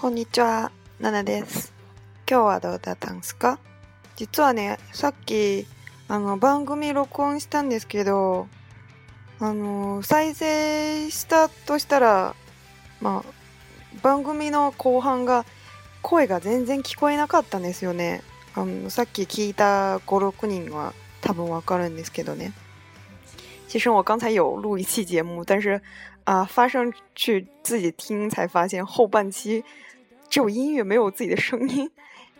[0.00, 1.74] こんにちは、ナナです。
[2.26, 3.58] 今日はどうだったんですか
[4.16, 5.66] 実はね、さっき、
[6.08, 8.48] あの、番組録音したんですけど、
[9.40, 12.34] あの、再生したとしたら、
[13.02, 15.44] まあ、番組の後半が、
[16.00, 18.22] 声が全然聞こえなかったんですよね。
[18.54, 22.54] あの、さっき聞いた5、6人は多分わかるんですけどね。
[23.70, 25.80] 其实我刚才有录一期节目，但是
[26.24, 29.64] 啊发上去自己听才发现后半期
[30.28, 31.88] 只有音乐没有自己的声音，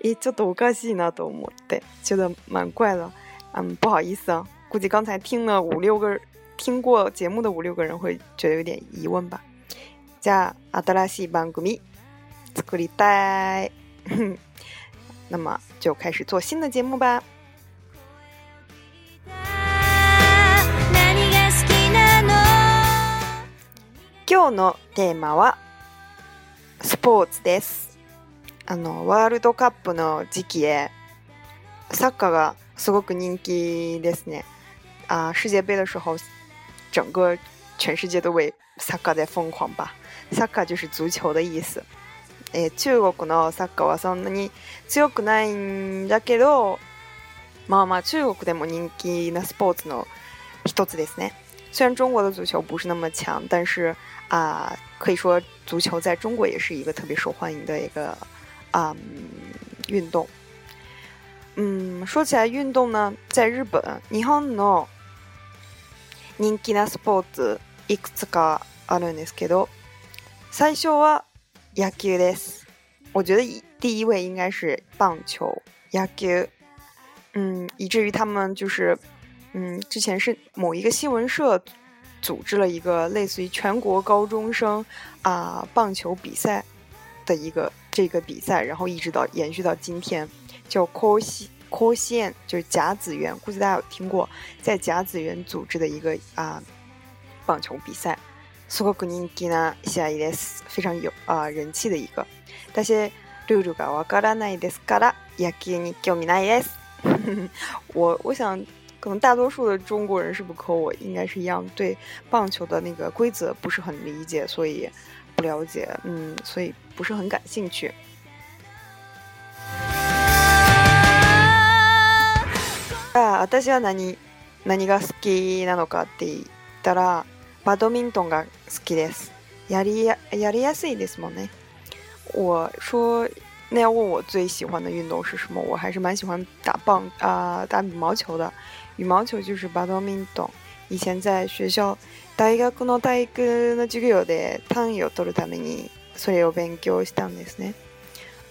[0.02, 1.32] 诶，这抖个戏呢都，
[1.68, 3.08] 对，觉得蛮怪的，
[3.52, 6.18] 嗯，不好意思啊，估计刚才听了五六个
[6.56, 9.40] 听过节目的五六个人会觉得有点疑问吧。
[10.20, 11.80] 加阿德拉西班古米，
[12.56, 13.70] 作古里带，
[15.30, 17.22] 那么就开始做新的节目吧。
[24.42, 25.58] 今日のテーマは
[26.80, 27.98] スポーツです。
[28.64, 30.90] あの、ワールドカップの時期へ、
[31.90, 34.46] サッカーがすごく人気ですね。
[35.08, 36.16] あ、世界杯的时候、
[36.90, 37.36] 整个
[37.76, 39.92] 全世界都为サッカーで疯狂吧。
[40.32, 41.84] サッカー就是足球的意思。
[42.54, 44.50] えー、中国のサッカーはそんなに
[44.88, 46.78] 強くないんだけど、
[47.68, 50.06] まあまあ中国でも人気なスポーツの
[50.64, 51.34] 一つですね。
[51.72, 53.94] 虽然中国的足球不是那么强，但是
[54.28, 58.16] 啊，可以说足球在中国也是一个特别受欢迎的一个
[58.72, 58.94] 啊
[59.88, 60.26] 运动。
[61.54, 64.86] 嗯，说起来运动呢，在日本，日本の
[66.38, 69.68] 人気なスポーツいくつかあるんですけど、
[70.50, 71.24] 最初は
[71.76, 72.64] 野球です。
[73.12, 75.62] 我觉得第一位应该是棒球，
[75.92, 76.48] 野球。
[77.34, 78.98] 嗯，以至于他们就是。
[79.52, 81.60] 嗯，之前是某一个新闻社
[82.22, 84.84] 组织了一个类似于全国高中生
[85.22, 86.64] 啊棒球比赛
[87.26, 90.28] 的一个这个比赛，然后一直到延续到今天，
[90.68, 94.28] 叫 c o s h i k o s h i y n 就是甲子园，估计大家有听过，
[94.62, 96.62] 在甲子园组织的一个啊
[97.44, 98.16] 棒球比赛，
[98.70, 102.24] すごく人気なです、非常有啊人气的一个，
[102.72, 103.10] 但是
[103.48, 106.70] ルールがわからないですから、野球に興味ないです。
[107.94, 108.64] 我我想。
[109.00, 111.96] 可能大多数的中国人是不和我应该是一样，对
[112.28, 114.88] 棒球的那个规则不是很理解，所以
[115.34, 117.92] 不了解，嗯，所以不是很感兴趣。
[123.12, 124.16] 啊，大西亚南尼，
[124.64, 126.46] 南尼が好きなのかって言っ
[126.84, 127.24] たら
[127.64, 129.32] バドミントンが好きです。
[129.70, 130.18] やりや
[130.50, 131.48] りやすいですもんね。
[132.34, 133.26] 我说
[133.70, 138.52] 那要问我最喜欢的运动是什么，我还是蛮喜欢打棒啊，打羽毛球的。
[139.00, 140.50] 羽毛球就是バドミントン。
[140.94, 141.96] 以前在学校、
[142.36, 147.74] 大学の体育の授業で単位を取るためにそれを勉強したんですね。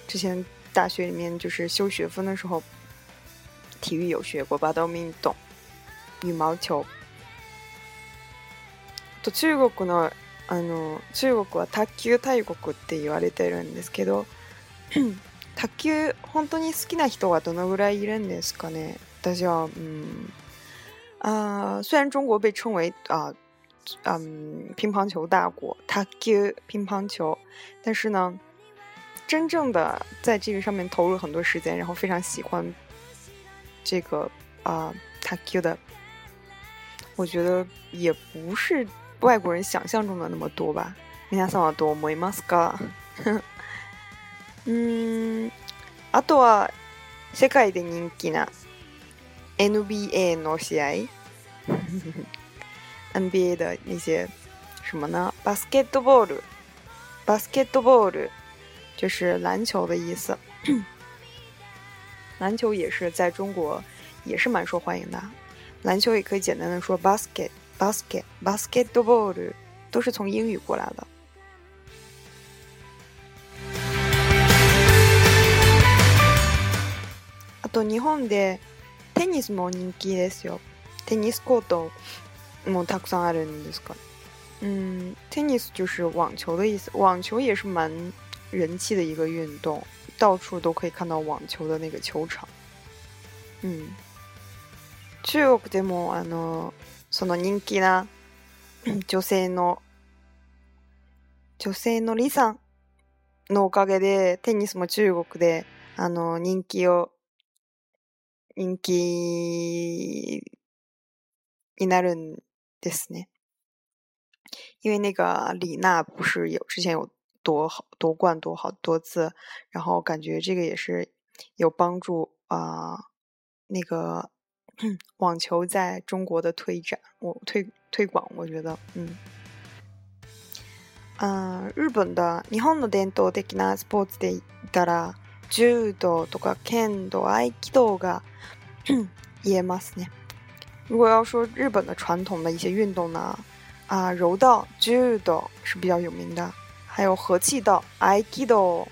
[0.08, 0.44] 之前
[0.74, 2.64] 大学里面就是修学分的时候，
[3.80, 5.36] 体育有学过巴多明懂
[6.24, 6.84] 羽毛球。
[9.22, 10.12] と中国の
[10.48, 14.26] あの中国は卓球大国って言われてるんですけど
[15.56, 20.06] 卓球本当に好きな人はどのぐらいいるんですかね但是嗯
[21.20, 23.34] 呃，虽然中国被称为啊
[24.04, 27.38] 嗯乒乓球大国，他丢 乒乓球，
[27.84, 28.40] 但是呢，
[29.28, 32.66] 真正的在这个上面投入很多时间，然后非常喜欢
[33.84, 34.30] 这个
[34.64, 35.78] 啊他丢的，
[37.18, 38.88] 我觉得也不是
[39.20, 40.96] 外国人想象中的那么多吧。
[41.30, 42.74] 明天上网多，莫伊马斯哥，
[44.66, 45.52] 嗯，
[46.12, 46.70] あとは
[47.34, 48.48] 世界で人気な。
[49.60, 51.06] NBA 那些
[53.14, 54.26] ，NBA 的那些
[54.86, 58.30] 什么呢？Basketball，Basketball
[58.96, 60.38] 就是篮球的意思。
[62.40, 63.84] 篮球也是在中国
[64.24, 65.22] 也是蛮受欢迎的。
[65.84, 69.36] 篮球也可以简单的说 basket，basket，basketball
[69.92, 71.06] 都是从英语过来的。
[77.62, 78.60] あと日本で。
[79.20, 80.62] テニスも人気ですよ。
[81.06, 81.92] テニスコート
[82.66, 83.94] もたくさんあるんですか。
[84.64, 86.90] うん、テニス就是网球的意思。
[86.98, 87.92] 网球也是蛮
[88.54, 89.86] 人気的一个运动，
[90.18, 92.48] 到处都可以看到网球的那个球场。
[93.62, 93.90] 嗯，
[95.24, 96.74] 中国でもあの
[97.12, 98.08] その人気な
[99.08, 99.82] 女性の
[101.58, 102.60] 女性の李さん
[103.50, 105.66] のおかげでテニスも中国で
[105.98, 107.12] あの人気を
[108.60, 110.44] 人气，
[111.80, 112.44] になる
[112.82, 113.30] ですね。
[114.82, 117.10] 因为那个李娜不是有之前有
[117.42, 119.32] 夺好多冠夺好多次，
[119.70, 121.08] 然后感觉这个也是
[121.56, 123.06] 有帮助啊。
[123.72, 124.30] 那个
[125.20, 129.16] 网球在中国的推展，我推推广，我觉得，嗯，
[131.20, 134.42] 嗯，日本的日本の伝統的なスポーツでいっ
[134.74, 135.16] たら。
[135.50, 138.22] 柔道とか剣道、合気道が
[139.44, 140.12] 言えますね。
[140.88, 143.38] 如果要说日本的传统的一些运动呢，
[143.88, 146.52] 啊，柔道、柔道是比较有名的，
[146.88, 148.88] 还有和气道、合気道，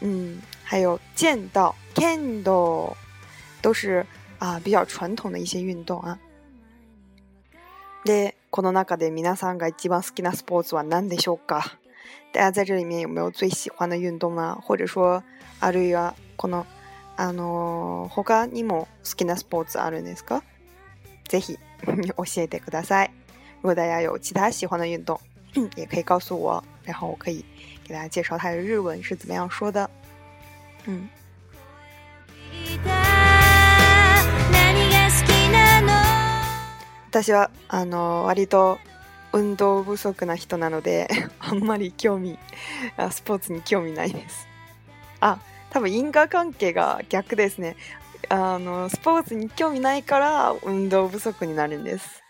[0.00, 2.94] 嗯，还有剑道、剣道，
[3.62, 4.04] 都是
[4.38, 6.18] 啊比较传统的一些运动啊。
[8.04, 11.78] で、この中で皆さんが一番好きなスポーツは何でしょうか？
[12.32, 15.22] 大家在这里面有没有最喜欢的運動な、或者说
[15.60, 16.66] あるいはこの
[17.16, 20.42] あの他にも好きなスポーツあるんですか？
[21.28, 23.10] ぜひ教えてください。
[23.62, 25.18] 如果大家有其他喜欢的运动，
[25.76, 27.44] 也可以告诉我，然后我可以
[27.86, 29.88] 给大家介绍它的日文是怎么样说的。
[30.86, 31.08] 嗯。
[37.14, 38.76] 私はあの割と
[39.34, 41.08] 運動不足な人なので
[41.40, 42.38] あんまり興味
[43.10, 44.46] スポーツに興味ないです
[45.20, 45.38] あ
[45.70, 47.74] 多分因果関係が逆ですね
[48.28, 52.22] あのスポーツに興味ないから運動不足になるんです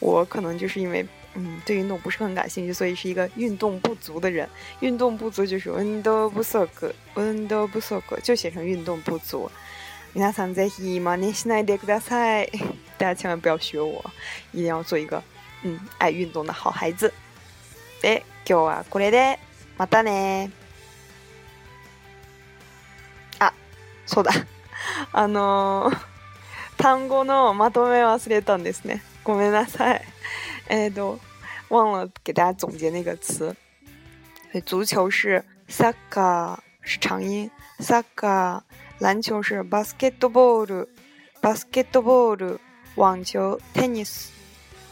[0.00, 1.06] 我可能就是因为
[1.36, 4.48] 嗯对运动不是很感兴趣所以是一个運動不足的人
[4.80, 6.66] 运动不足就是運動不足
[7.14, 9.50] 運動不足就写成运动不足
[10.14, 12.50] 皆さんぜひ真似しないでください
[12.96, 14.02] 大家千万不要学我
[14.54, 15.22] 一定要做一个
[15.66, 17.12] 嗯，爱运动的好孩子。
[18.04, 19.36] え、今日はこれで、
[19.78, 20.52] またね。
[23.40, 23.52] あ、
[24.06, 24.30] そうだ。
[25.12, 25.90] あの、
[26.76, 29.02] 単語のまとめ忘れたんですね。
[29.24, 30.02] ごめんなさい。
[30.68, 31.18] えーと、
[31.68, 33.56] 忘了给大家总结那个词。
[34.52, 36.58] 对，足球是サッカー
[36.88, 40.88] 是长音サッカー，篮球是バスケットボール、
[41.42, 42.60] バスケットボール、
[42.94, 44.30] 网球テニス、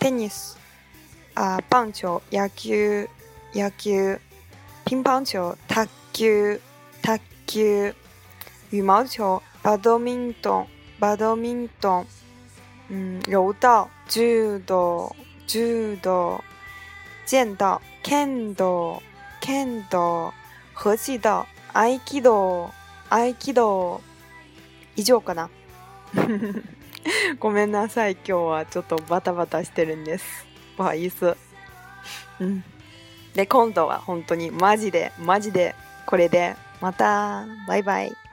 [0.00, 0.64] テニス。
[1.37, 3.09] あチョ野球、
[3.57, 4.21] 野球、
[4.85, 6.61] ピンパン球、卓球、
[7.03, 7.93] 卓球、
[8.73, 10.67] 羽毛球、バドミントン、
[11.01, 12.07] バドミントン、
[12.89, 15.17] うん、柔道、柔道、
[15.49, 16.41] 柔道、
[17.29, 17.83] 剣道、
[18.13, 19.03] 剣道、
[19.41, 20.33] 剣道、
[20.77, 22.71] 合氣道、合気道、
[23.11, 24.01] 合気道、
[24.95, 25.51] 以上かな。
[27.41, 30.25] ごめんなさい、今日はちょっとバタバタしてるんです。
[30.76, 31.37] 不好意思。
[32.41, 32.65] うん。
[33.35, 35.75] で、今度は本当にマジで、マジで、
[36.06, 38.24] これで、また、バイバイ。